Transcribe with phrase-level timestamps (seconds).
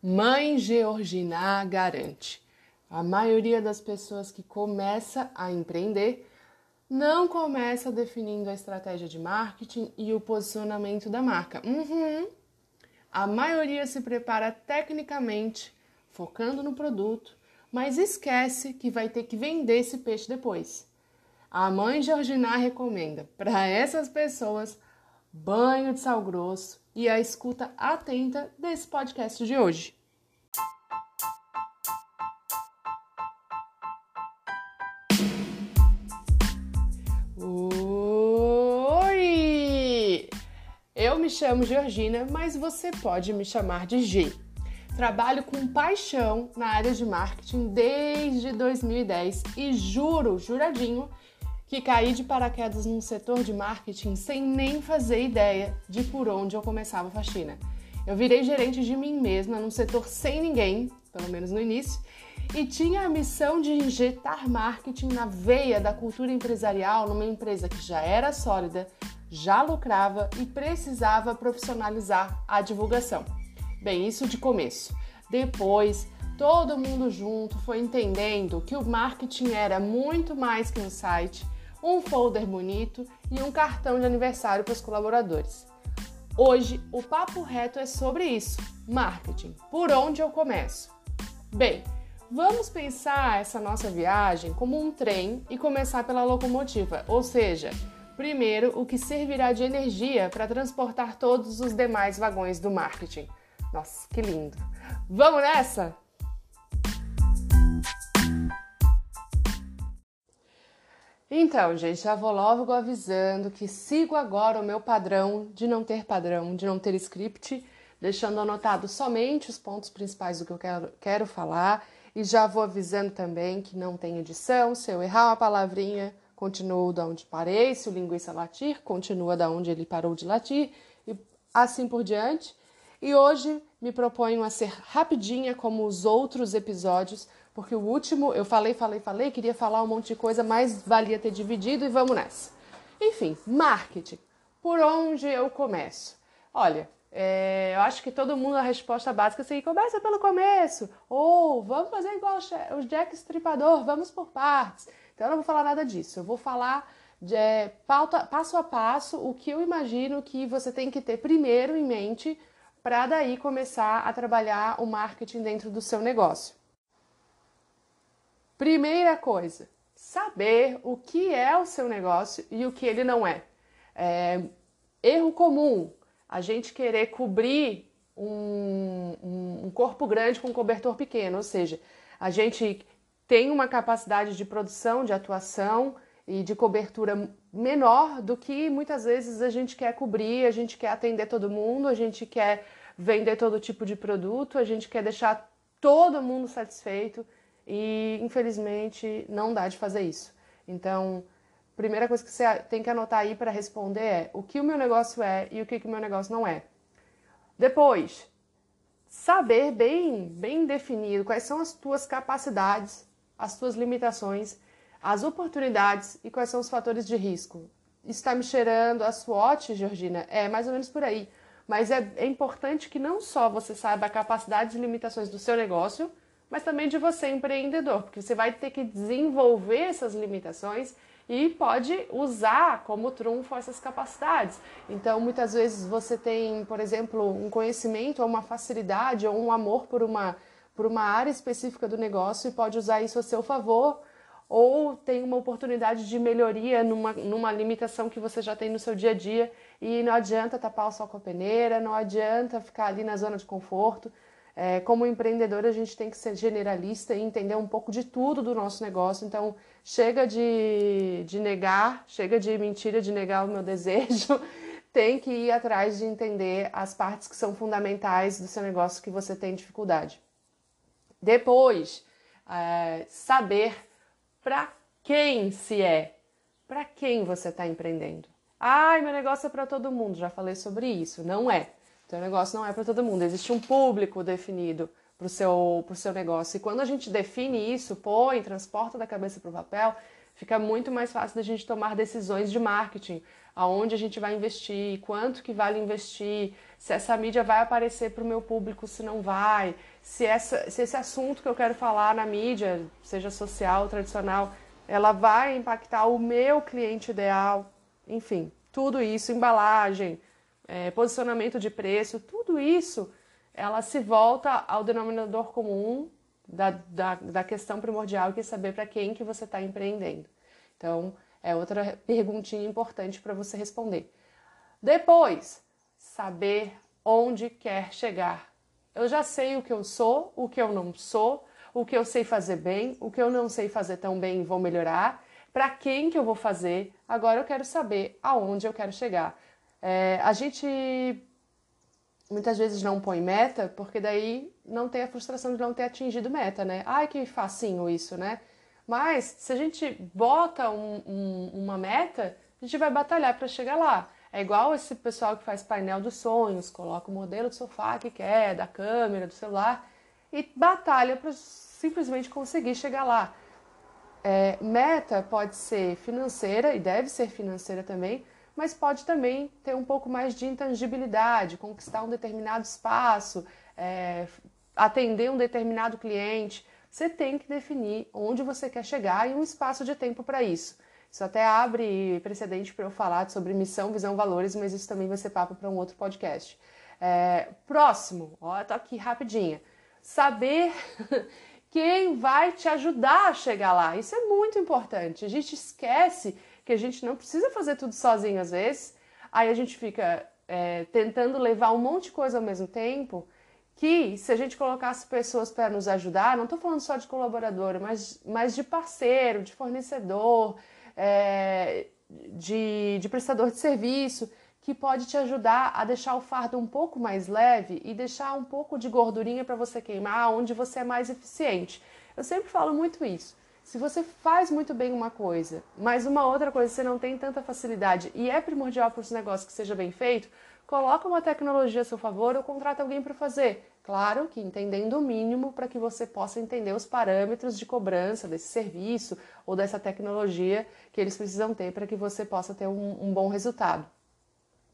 [0.00, 2.40] Mãe Georgina garante.
[2.88, 6.24] A maioria das pessoas que começa a empreender
[6.88, 11.60] não começa definindo a estratégia de marketing e o posicionamento da marca.
[11.66, 12.28] Uhum.
[13.10, 15.76] A maioria se prepara tecnicamente,
[16.12, 17.36] focando no produto,
[17.72, 20.86] mas esquece que vai ter que vender esse peixe depois.
[21.50, 24.78] A mãe Georgina recomenda para essas pessoas
[25.32, 29.97] banho de sal grosso e a escuta atenta desse podcast de hoje.
[41.28, 44.32] Chamo Georgina, mas você pode me chamar de G.
[44.96, 51.08] Trabalho com paixão na área de marketing desde 2010 e juro, juradinho,
[51.66, 56.56] que caí de paraquedas num setor de marketing sem nem fazer ideia de por onde
[56.56, 57.58] eu começava a faxina.
[58.06, 62.00] Eu virei gerente de mim mesma num setor sem ninguém, pelo menos no início,
[62.54, 67.80] e tinha a missão de injetar marketing na veia da cultura empresarial numa empresa que
[67.82, 68.88] já era sólida,
[69.30, 73.24] já lucrava e precisava profissionalizar a divulgação.
[73.82, 74.94] Bem, isso de começo.
[75.30, 81.46] Depois, todo mundo junto foi entendendo que o marketing era muito mais que um site
[81.82, 85.66] um folder bonito e um cartão de aniversário para os colaboradores.
[86.36, 89.54] Hoje, o papo reto é sobre isso: marketing.
[89.70, 90.90] Por onde eu começo?
[91.54, 91.82] Bem,
[92.30, 97.70] vamos pensar essa nossa viagem como um trem e começar pela locomotiva, ou seja,
[98.18, 103.28] primeiro o que servirá de energia para transportar todos os demais vagões do marketing.
[103.72, 104.58] Nossa, que lindo!
[105.08, 105.94] Vamos nessa?
[111.30, 116.04] Então, gente, já vou logo avisando que sigo agora o meu padrão de não ter
[116.04, 117.64] padrão, de não ter script,
[118.00, 121.86] deixando anotado somente os pontos principais do que eu quero, quero falar.
[122.16, 124.74] E já vou avisando também que não tem edição.
[124.74, 127.74] Se eu errar uma palavrinha, continuo da onde parei.
[127.74, 130.70] Se o linguiça latir, continua da onde ele parou de latir.
[131.04, 131.16] E
[131.52, 132.54] assim por diante.
[133.02, 138.44] E hoje me proponho a ser rapidinha como os outros episódios, porque o último eu
[138.44, 142.14] falei, falei, falei, queria falar um monte de coisa, mas valia ter dividido e vamos
[142.14, 142.52] nessa.
[143.00, 144.18] Enfim, marketing.
[144.62, 146.16] Por onde eu começo?
[146.54, 150.88] Olha, é, eu acho que todo mundo a resposta básica é assim, começa pelo começo,
[151.08, 152.38] ou vamos fazer igual
[152.78, 154.88] o Jack Stripador, vamos por partes.
[155.18, 156.88] Então eu não vou falar nada disso, eu vou falar
[157.20, 161.16] de é, pauta, passo a passo o que eu imagino que você tem que ter
[161.16, 162.40] primeiro em mente
[162.84, 166.54] para daí começar a trabalhar o marketing dentro do seu negócio.
[168.56, 173.42] Primeira coisa, saber o que é o seu negócio e o que ele não é.
[173.96, 174.40] é
[175.02, 175.92] erro comum,
[176.28, 181.80] a gente querer cobrir um, um, um corpo grande com um cobertor pequeno, ou seja,
[182.20, 182.86] a gente
[183.28, 185.96] tem uma capacidade de produção, de atuação
[186.26, 190.88] e de cobertura menor do que muitas vezes a gente quer cobrir, a gente quer
[190.88, 195.50] atender todo mundo, a gente quer vender todo tipo de produto, a gente quer deixar
[195.78, 197.24] todo mundo satisfeito
[197.66, 200.34] e infelizmente não dá de fazer isso.
[200.66, 201.22] Então,
[201.76, 204.76] primeira coisa que você tem que anotar aí para responder é o que o meu
[204.76, 206.64] negócio é e o que, que o meu negócio não é.
[207.58, 208.26] Depois,
[209.06, 213.07] saber bem, bem definido quais são as tuas capacidades,
[213.38, 214.58] as tuas limitações,
[215.02, 217.70] as oportunidades e quais são os fatores de risco.
[218.04, 220.26] Está me cheirando a SWOT, Georgina?
[220.28, 221.28] É mais ou menos por aí.
[221.66, 225.56] Mas é, é importante que não só você saiba a capacidade e limitações do seu
[225.56, 226.10] negócio,
[226.50, 230.94] mas também de você, empreendedor, porque você vai ter que desenvolver essas limitações
[231.28, 234.58] e pode usar como trunfo essas capacidades.
[234.88, 239.86] Então, muitas vezes você tem, por exemplo, um conhecimento ou uma facilidade ou um amor
[239.86, 240.36] por uma,
[240.78, 244.00] por uma área específica do negócio e pode usar isso a seu favor,
[244.48, 248.94] ou tem uma oportunidade de melhoria numa, numa limitação que você já tem no seu
[248.94, 249.50] dia a dia
[249.82, 253.36] e não adianta tapar o sol com a peneira, não adianta ficar ali na zona
[253.36, 254.12] de conforto.
[254.54, 258.40] É, como empreendedor, a gente tem que ser generalista e entender um pouco de tudo
[258.40, 259.26] do nosso negócio.
[259.26, 264.40] Então, chega de, de negar, chega de mentira, de negar o meu desejo.
[264.94, 269.10] tem que ir atrás de entender as partes que são fundamentais do seu negócio que
[269.10, 270.22] você tem dificuldade.
[271.20, 272.04] Depois,
[272.48, 273.74] é, saber
[274.42, 274.72] para
[275.02, 276.16] quem se é,
[276.66, 278.28] para quem você está empreendendo.
[278.60, 280.16] Ai, meu negócio é para todo mundo.
[280.16, 281.22] Já falei sobre isso.
[281.22, 281.70] Não é.
[282.08, 283.22] Teu negócio não é para todo mundo.
[283.22, 286.56] Existe um público definido para o seu, seu negócio.
[286.56, 289.94] E quando a gente define isso, põe, transporta da cabeça para o papel,
[290.38, 293.20] Fica muito mais fácil da gente tomar decisões de marketing,
[293.56, 298.22] aonde a gente vai investir, quanto que vale investir, se essa mídia vai aparecer para
[298.22, 302.14] o meu público, se não vai, se, essa, se esse assunto que eu quero falar
[302.14, 304.54] na mídia, seja social, tradicional,
[304.86, 307.72] ela vai impactar o meu cliente ideal,
[308.06, 310.20] enfim, tudo isso, embalagem,
[310.68, 313.12] é, posicionamento de preço, tudo isso,
[313.52, 316.08] ela se volta ao denominador comum
[316.48, 320.28] da, da, da questão primordial, que é saber para quem que você está empreendendo.
[320.76, 324.12] Então, é outra perguntinha importante para você responder.
[324.82, 325.62] Depois,
[325.96, 326.72] saber
[327.04, 328.48] onde quer chegar.
[328.94, 332.04] Eu já sei o que eu sou, o que eu não sou, o que eu
[332.04, 335.22] sei fazer bem, o que eu não sei fazer tão bem e vou melhorar,
[335.52, 336.94] para quem que eu vou fazer.
[337.06, 339.38] Agora eu quero saber aonde eu quero chegar.
[339.80, 340.66] É, a gente
[342.30, 346.28] muitas vezes não põe meta, porque daí não tem a frustração de não ter atingido
[346.30, 346.82] meta, né?
[346.86, 348.40] Ai, que facinho isso, né?
[348.86, 353.76] Mas se a gente bota um, um, uma meta, a gente vai batalhar para chegar
[353.76, 354.10] lá.
[354.32, 358.10] É igual esse pessoal que faz painel dos sonhos, coloca o modelo de sofá que
[358.10, 359.90] quer, da câmera, do celular
[360.32, 363.34] e batalha para simplesmente conseguir chegar lá.
[364.22, 368.24] É, meta pode ser financeira e deve ser financeira também,
[368.58, 373.46] mas pode também ter um pouco mais de intangibilidade, conquistar um determinado espaço,
[373.76, 374.26] é,
[374.74, 376.66] atender um determinado cliente.
[376.90, 380.76] Você tem que definir onde você quer chegar e um espaço de tempo para isso.
[381.08, 385.16] Isso até abre precedente para eu falar sobre missão, visão, valores, mas isso também vai
[385.16, 386.58] ser papo para um outro podcast.
[387.00, 389.62] É, próximo, ó, tô aqui rapidinha.
[390.02, 390.72] Saber
[391.70, 393.96] quem vai te ajudar a chegar lá.
[393.96, 395.24] Isso é muito importante.
[395.24, 396.36] A gente esquece
[396.68, 398.94] que a gente não precisa fazer tudo sozinho às vezes.
[399.32, 403.26] Aí a gente fica é, tentando levar um monte de coisa ao mesmo tempo.
[403.74, 407.80] Que se a gente colocasse pessoas para nos ajudar, não estou falando só de colaborador,
[407.80, 410.58] mas, mas de parceiro, de fornecedor,
[410.94, 411.86] é,
[412.32, 414.30] de, de prestador de serviço,
[414.60, 418.44] que pode te ajudar a deixar o fardo um pouco mais leve e deixar um
[418.44, 421.82] pouco de gordurinha para você queimar onde você é mais eficiente.
[422.14, 423.34] Eu sempre falo muito isso.
[423.68, 427.42] Se você faz muito bem uma coisa, mas uma outra coisa você não tem tanta
[427.42, 430.26] facilidade e é primordial para esse negócio que seja bem feito,
[430.66, 433.70] coloca uma tecnologia a seu favor ou contrata alguém para fazer.
[433.82, 438.48] Claro que entendendo o mínimo para que você possa entender os parâmetros de cobrança desse
[438.48, 443.12] serviço ou dessa tecnologia que eles precisam ter para que você possa ter um, um
[443.12, 443.84] bom resultado.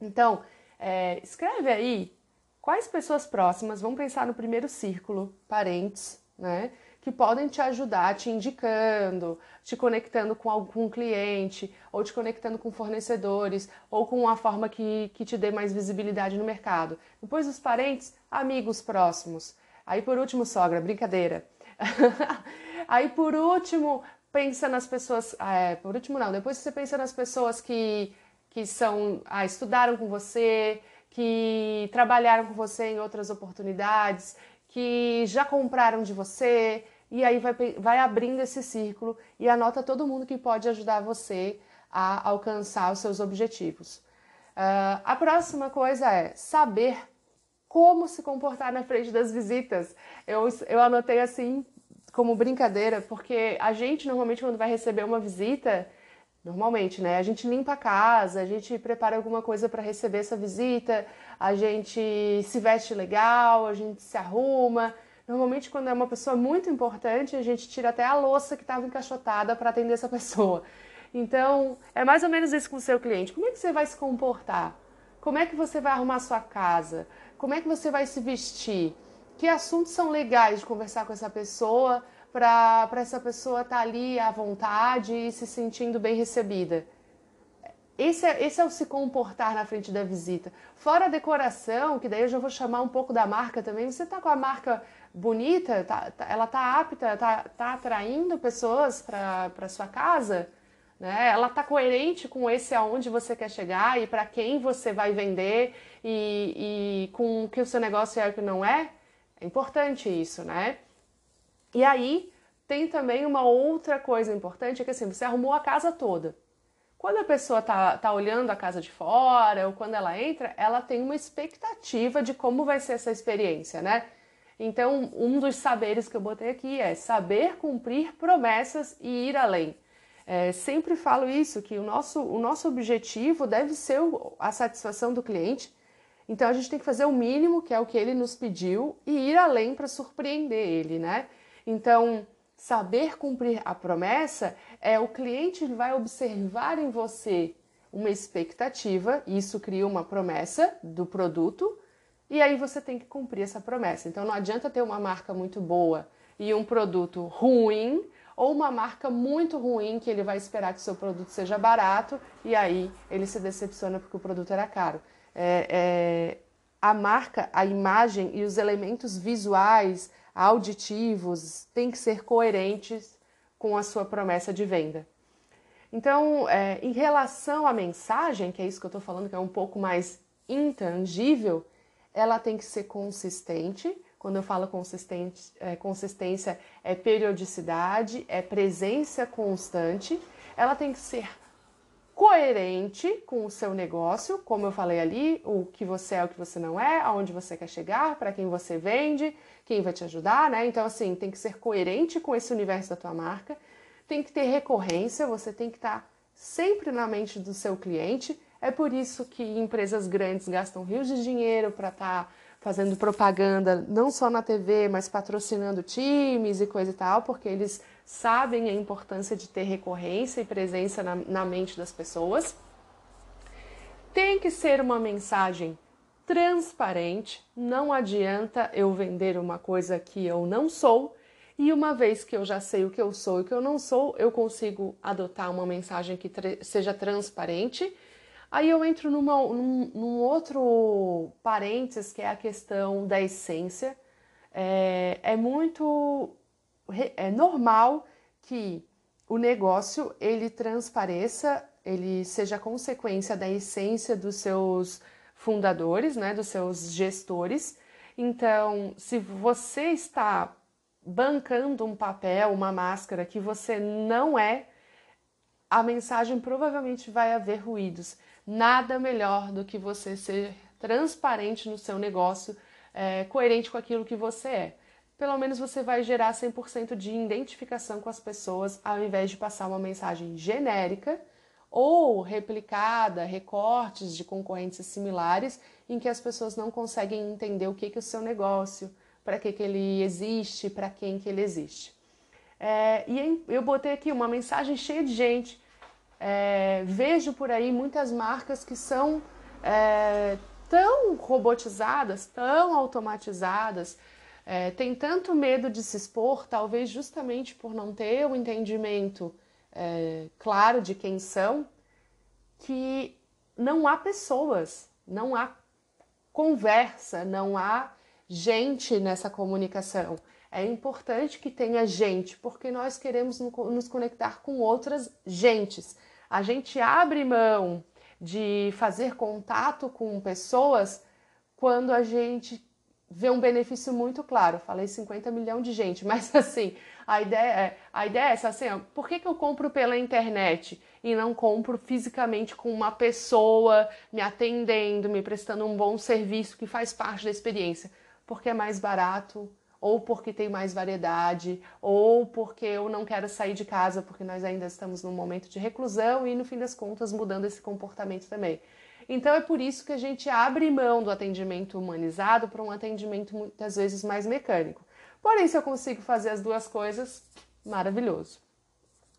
[0.01, 0.45] Então,
[0.79, 2.17] é, escreve aí
[2.63, 6.71] quais pessoas próximas, vamos pensar no primeiro círculo, parentes, né?
[7.05, 12.73] Que podem te ajudar, te indicando, te conectando com algum cliente, ou te conectando com
[12.73, 16.99] fornecedores, ou com uma forma que, que te dê mais visibilidade no mercado.
[17.21, 19.55] Depois dos parentes, amigos próximos.
[19.85, 21.47] Aí por último, sogra, brincadeira.
[22.89, 24.03] Aí por último,
[24.33, 25.37] pensa nas pessoas.
[25.39, 26.33] É, por último, não.
[26.33, 28.15] Depois você pensa nas pessoas que,
[28.49, 30.81] que são, ah, estudaram com você,
[31.11, 34.37] que trabalharam com você em outras oportunidades,
[34.69, 36.85] que já compraram de você.
[37.15, 41.61] E aí vai, vai abrindo esse círculo e anota todo mundo que pode ajudar você
[41.89, 43.99] a alcançar os seus objetivos.
[44.57, 46.97] Uh, a próxima coisa é saber
[47.69, 49.95] como se comportar na frente das visitas.
[50.27, 51.65] Eu, eu anotei assim
[52.13, 55.89] como brincadeira, porque a gente normalmente quando vai receber uma visita,
[56.45, 60.37] normalmente, né, a gente limpa a casa, a gente prepara alguma coisa para receber essa
[60.37, 61.07] visita,
[61.39, 64.93] a gente se veste legal, a gente se arruma.
[65.27, 68.87] Normalmente quando é uma pessoa muito importante, a gente tira até a louça que estava
[68.87, 70.63] encaixotada para atender essa pessoa.
[71.13, 73.33] Então, é mais ou menos isso com o seu cliente.
[73.33, 74.77] Como é que você vai se comportar?
[75.21, 77.07] Como é que você vai arrumar sua casa?
[77.39, 78.95] Como é que você vai se vestir?
[79.39, 84.19] Que assuntos são legais de conversar com essa pessoa para essa pessoa estar tá ali
[84.19, 86.87] à vontade e se sentindo bem recebida?
[87.97, 90.53] Esse é, esse é o se comportar na frente da visita.
[90.75, 93.91] Fora a decoração, que daí eu já vou chamar um pouco da marca também.
[93.91, 94.83] Você está com a marca
[95.13, 100.49] bonita, tá, tá, ela está apta, está tá atraindo pessoas para sua casa?
[100.99, 101.29] Né?
[101.29, 105.75] Ela está coerente com esse aonde você quer chegar e para quem você vai vender
[106.03, 108.91] e, e com o que o seu negócio é e o que não é?
[109.41, 110.79] É importante isso, né?
[111.73, 112.33] E aí
[112.67, 116.37] tem também uma outra coisa importante, é que assim, você arrumou a casa toda.
[117.05, 120.81] Quando a pessoa tá, tá olhando a casa de fora ou quando ela entra, ela
[120.81, 124.07] tem uma expectativa de como vai ser essa experiência, né?
[124.59, 129.77] Então, um dos saberes que eu botei aqui é saber cumprir promessas e ir além.
[130.27, 134.01] É, sempre falo isso, que o nosso, o nosso objetivo deve ser
[134.39, 135.71] a satisfação do cliente.
[136.27, 138.97] Então a gente tem que fazer o mínimo, que é o que ele nos pediu,
[139.07, 141.27] e ir além para surpreender ele, né?
[141.67, 142.27] Então,
[142.67, 147.55] Saber cumprir a promessa é o cliente vai observar em você
[147.93, 151.79] uma expectativa, isso cria uma promessa do produto,
[152.31, 154.09] e aí você tem que cumprir essa promessa.
[154.09, 158.03] Então não adianta ter uma marca muito boa e um produto ruim,
[158.35, 162.55] ou uma marca muito ruim que ele vai esperar que seu produto seja barato e
[162.55, 165.03] aí ele se decepciona porque o produto era caro.
[165.35, 166.39] É, é,
[166.81, 173.17] a marca, a imagem e os elementos visuais, auditivos, têm que ser coerentes
[173.59, 175.07] com a sua promessa de venda.
[175.93, 179.39] Então, é, em relação à mensagem, que é isso que eu estou falando, que é
[179.39, 181.65] um pouco mais intangível,
[182.13, 183.97] ela tem que ser consistente.
[184.19, 190.21] Quando eu falo consistente, é, consistência, é periodicidade, é presença constante.
[190.57, 191.29] Ela tem que ser
[192.15, 196.39] coerente com o seu negócio, como eu falei ali, o que você é, o que
[196.39, 200.51] você não é, aonde você quer chegar, para quem você vende, quem vai te ajudar,
[200.51, 200.67] né?
[200.67, 203.57] Então, assim, tem que ser coerente com esse universo da tua marca,
[204.07, 208.39] tem que ter recorrência, você tem que estar sempre na mente do seu cliente.
[208.61, 212.31] É por isso que empresas grandes gastam rios de dinheiro para estar tá
[212.61, 217.83] fazendo propaganda, não só na TV, mas patrocinando times e coisa e tal, porque eles
[218.05, 222.55] sabem a importância de ter recorrência e presença na, na mente das pessoas.
[224.13, 225.79] Tem que ser uma mensagem
[226.27, 231.17] transparente, não adianta eu vender uma coisa que eu não sou.
[231.57, 233.61] E uma vez que eu já sei o que eu sou e o que eu
[233.61, 236.31] não sou, eu consigo adotar uma mensagem que
[236.63, 237.95] seja transparente.
[238.51, 243.97] Aí eu entro numa, num, num, outro parênteses que é a questão da essência.
[244.53, 246.31] É, é muito
[247.17, 248.07] é normal
[248.43, 248.87] que
[249.29, 255.01] o negócio ele transpareça, ele seja consequência da essência dos seus
[255.35, 257.79] fundadores, né, dos seus gestores.
[258.17, 260.55] Então, se você está
[261.05, 264.69] bancando um papel, uma máscara que você não é,
[265.69, 268.17] a mensagem provavelmente vai haver ruídos.
[268.47, 272.57] Nada melhor do que você ser transparente no seu negócio,
[272.93, 274.77] é, coerente com aquilo que você é
[275.17, 279.67] pelo menos você vai gerar 100% de identificação com as pessoas, ao invés de passar
[279.69, 281.21] uma mensagem genérica
[281.71, 287.91] ou replicada, recortes de concorrentes similares, em que as pessoas não conseguem entender o que,
[287.91, 288.95] que é o seu negócio,
[289.25, 291.93] para que, que ele existe, para quem que ele existe.
[292.61, 295.61] É, e eu botei aqui uma mensagem cheia de gente.
[296.21, 299.21] É, vejo por aí muitas marcas que são
[299.63, 303.99] é, tão robotizadas, tão automatizadas,
[304.47, 309.35] é, tem tanto medo de se expor, talvez justamente por não ter o entendimento
[309.73, 311.67] é, claro de quem são,
[312.59, 313.19] que
[313.57, 315.57] não há pessoas, não há
[316.33, 317.93] conversa, não há
[318.29, 320.17] gente nessa comunicação.
[320.51, 325.97] É importante que tenha gente, porque nós queremos nos conectar com outras gentes.
[326.29, 327.83] A gente abre mão
[328.21, 331.03] de fazer contato com pessoas
[331.57, 332.65] quando a gente
[333.15, 334.59] vê um benefício muito claro.
[334.59, 338.69] Falei 50 milhões de gente, mas assim, a ideia é, a ideia é essa, assim,
[338.69, 343.89] ó, por que, que eu compro pela internet e não compro fisicamente com uma pessoa
[344.13, 347.91] me atendendo, me prestando um bom serviço que faz parte da experiência?
[348.27, 353.53] Porque é mais barato, ou porque tem mais variedade, ou porque eu não quero sair
[353.53, 357.13] de casa porque nós ainda estamos num momento de reclusão e no fim das contas
[357.13, 358.61] mudando esse comportamento também.
[359.09, 363.37] Então é por isso que a gente abre mão do atendimento humanizado para um atendimento
[363.37, 364.85] muitas vezes mais mecânico.
[365.23, 367.23] Porém, se eu consigo fazer as duas coisas,
[367.65, 368.41] maravilhoso.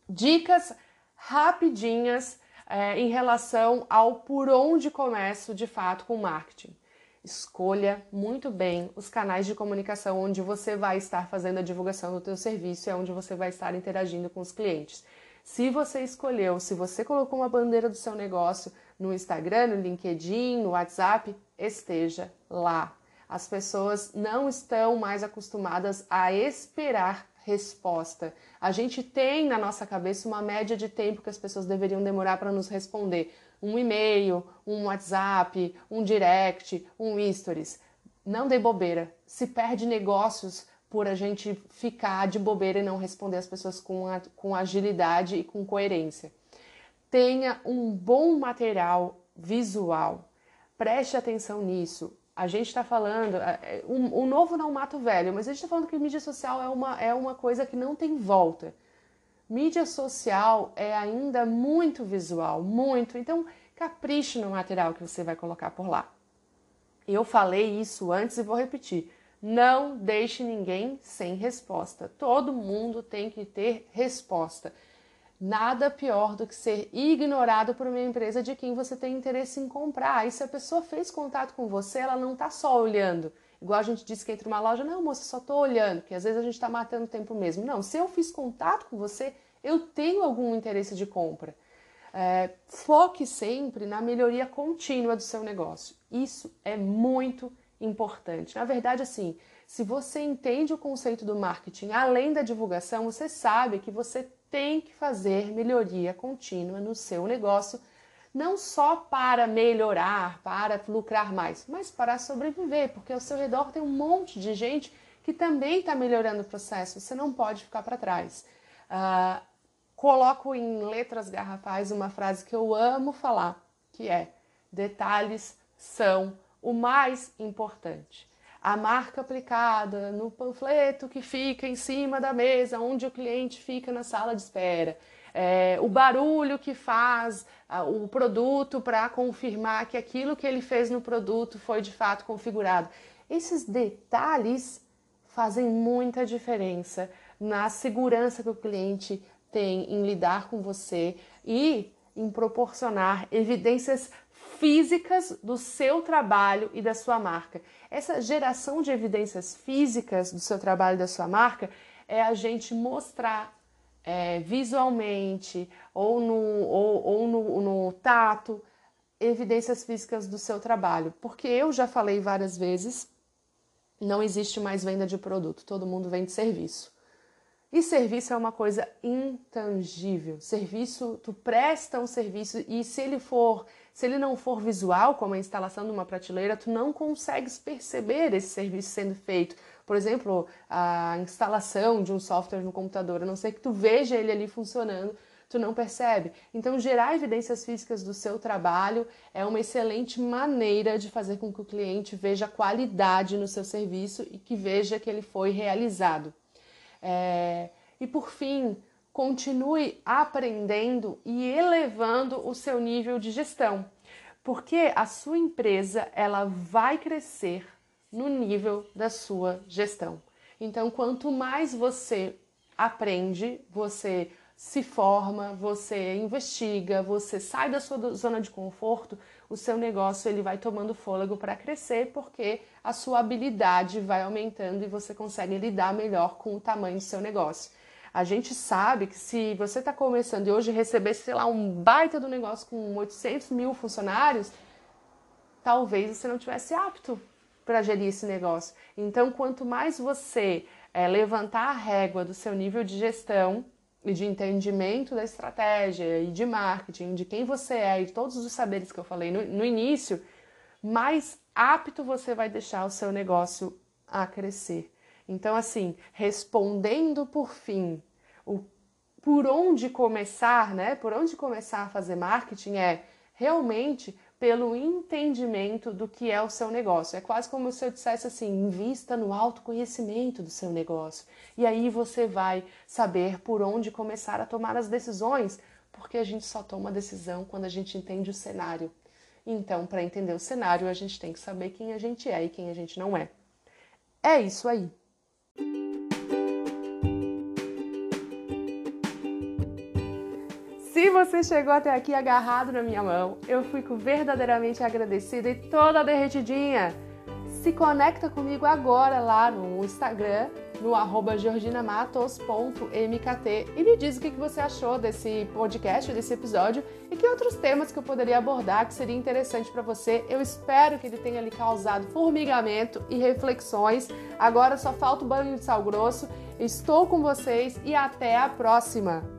[0.08, 0.74] Dicas
[1.15, 6.75] rapidinhas é, em relação ao por onde começo de fato com marketing.
[7.24, 12.22] Escolha muito bem os canais de comunicação onde você vai estar fazendo a divulgação do
[12.22, 15.04] teu serviço e é onde você vai estar interagindo com os clientes.
[15.44, 20.62] Se você escolheu, se você colocou uma bandeira do seu negócio no Instagram, no LinkedIn,
[20.62, 22.96] no WhatsApp, esteja lá.
[23.28, 28.34] As pessoas não estão mais acostumadas a esperar resposta.
[28.60, 32.38] A gente tem na nossa cabeça uma média de tempo que as pessoas deveriam demorar
[32.38, 33.36] para nos responder.
[33.62, 37.80] Um e-mail, um WhatsApp, um direct, um stories.
[38.25, 39.14] Não dê bobeira.
[39.25, 44.08] Se perde negócios por a gente ficar de bobeira e não responder as pessoas com,
[44.08, 46.32] a, com agilidade e com coerência
[47.15, 50.29] tenha um bom material visual.
[50.77, 52.12] Preste atenção nisso.
[52.36, 55.53] A gente está falando, é, é, o, o novo não mata o velho, mas a
[55.53, 58.75] gente está falando que mídia social é uma, é uma coisa que não tem volta.
[59.50, 63.17] Mídia social é ainda muito visual, muito.
[63.17, 63.45] Então,
[63.77, 66.12] capriche no material que você vai colocar por lá.
[67.07, 69.10] Eu falei isso antes e vou repetir.
[69.41, 72.12] Não deixe ninguém sem resposta.
[72.17, 74.74] Todo mundo tem que ter resposta.
[75.39, 79.68] Nada pior do que ser ignorado por uma empresa de quem você tem interesse em
[79.68, 80.25] comprar.
[80.25, 83.32] E se a pessoa fez contato com você, ela não está só olhando.
[83.62, 86.24] Igual a gente disse que entra uma loja, não, moça, só estou olhando, porque às
[86.24, 87.65] vezes a gente está matando tempo mesmo.
[87.65, 91.56] Não, se eu fiz contato com você, eu tenho algum interesse de compra.
[92.13, 95.96] É, foque sempre na melhoria contínua do seu negócio.
[96.10, 97.51] Isso é muito
[97.82, 98.56] importante.
[98.56, 99.38] Na verdade, assim,
[99.68, 104.79] se você entende o conceito do marketing além da divulgação, você sabe que você tem
[104.79, 107.77] que fazer melhoria contínua no seu negócio,
[108.33, 113.81] não só para melhorar, para lucrar mais, mas para sobreviver, porque ao seu redor tem
[113.81, 114.93] um monte de gente
[115.24, 118.45] que também está melhorando o processo, você não pode ficar para trás.
[118.89, 119.45] Uh,
[119.93, 124.31] coloco em letras garrafais uma frase que eu amo falar, que é:
[124.71, 128.25] detalhes são o mais importante
[128.65, 133.91] a marca aplicada no panfleto que fica em cima da mesa, onde o cliente fica
[133.91, 134.98] na sala de espera,
[135.36, 137.45] é, o barulho que faz
[137.88, 142.89] o produto para confirmar que aquilo que ele fez no produto foi de fato configurado.
[143.29, 144.81] Esses detalhes
[145.27, 152.31] fazem muita diferença na segurança que o cliente tem em lidar com você e em
[152.31, 154.10] proporcionar evidências
[154.65, 157.62] físicas do seu trabalho e da sua marca.
[157.88, 161.69] Essa geração de evidências físicas do seu trabalho e da sua marca
[162.07, 163.55] é a gente mostrar
[164.03, 168.60] é, visualmente ou, no, ou, ou no, no tato
[169.19, 171.13] evidências físicas do seu trabalho.
[171.22, 173.07] Porque eu já falei várias vezes,
[174.01, 176.91] não existe mais venda de produto, todo mundo vende serviço.
[177.72, 180.39] E serviço é uma coisa intangível.
[180.41, 185.36] Serviço, tu presta um serviço e se ele for se ele não for visual, como
[185.36, 189.56] a instalação de uma prateleira, tu não consegues perceber esse serviço sendo feito.
[189.86, 194.18] Por exemplo, a instalação de um software no computador, a não ser que tu veja
[194.18, 195.16] ele ali funcionando,
[195.48, 196.34] tu não percebe.
[196.54, 201.62] Então, gerar evidências físicas do seu trabalho é uma excelente maneira de fazer com que
[201.62, 206.34] o cliente veja qualidade no seu serviço e que veja que ele foi realizado.
[207.02, 207.70] É...
[207.98, 208.75] E por fim,
[209.16, 213.86] continue aprendendo e elevando o seu nível de gestão,
[214.44, 217.66] porque a sua empresa ela vai crescer
[218.12, 220.22] no nível da sua gestão.
[220.60, 222.36] Então, quanto mais você
[222.78, 229.18] aprende, você se forma, você investiga, você sai da sua zona de conforto,
[229.50, 234.84] o seu negócio ele vai tomando fôlego para crescer, porque a sua habilidade vai aumentando
[234.84, 237.72] e você consegue lidar melhor com o tamanho do seu negócio.
[238.16, 242.18] A gente sabe que se você está começando e hoje receber, sei lá, um baita
[242.18, 244.54] do negócio com 800 mil funcionários,
[245.62, 247.20] talvez você não tivesse apto
[247.66, 248.74] para gerir esse negócio.
[248.96, 253.66] Então, quanto mais você é, levantar a régua do seu nível de gestão
[254.01, 258.50] e de entendimento da estratégia e de marketing, de quem você é e todos os
[258.54, 260.24] saberes que eu falei no, no início,
[260.82, 264.90] mais apto você vai deixar o seu negócio a crescer.
[265.28, 268.01] Então, assim, respondendo por fim,
[268.46, 268.64] o
[269.22, 270.94] por onde começar, né?
[270.94, 276.70] Por onde começar a fazer marketing é realmente pelo entendimento do que é o seu
[276.70, 277.18] negócio.
[277.18, 281.25] É quase como se eu dissesse assim: invista no autoconhecimento do seu negócio.
[281.58, 285.60] E aí você vai saber por onde começar a tomar as decisões,
[285.92, 288.92] porque a gente só toma decisão quando a gente entende o cenário.
[289.44, 292.50] Então, para entender o cenário, a gente tem que saber quem a gente é e
[292.50, 293.29] quem a gente não é.
[294.22, 294.90] É isso aí.
[300.96, 306.05] Se você chegou até aqui agarrado na minha mão, eu fico verdadeiramente agradecida e toda
[306.05, 306.96] derretidinha.
[307.62, 310.48] Se conecta comigo agora lá no Instagram,
[310.79, 310.94] no
[311.38, 316.81] georginamatos.mkt e me diz o que você achou desse podcast, desse episódio
[317.12, 320.24] e que outros temas que eu poderia abordar que seria interessante para você.
[320.29, 324.08] Eu espero que ele tenha lhe causado formigamento e reflexões.
[324.40, 326.29] Agora só falta o banho de sal grosso.
[326.58, 329.34] Estou com vocês e até a próxima!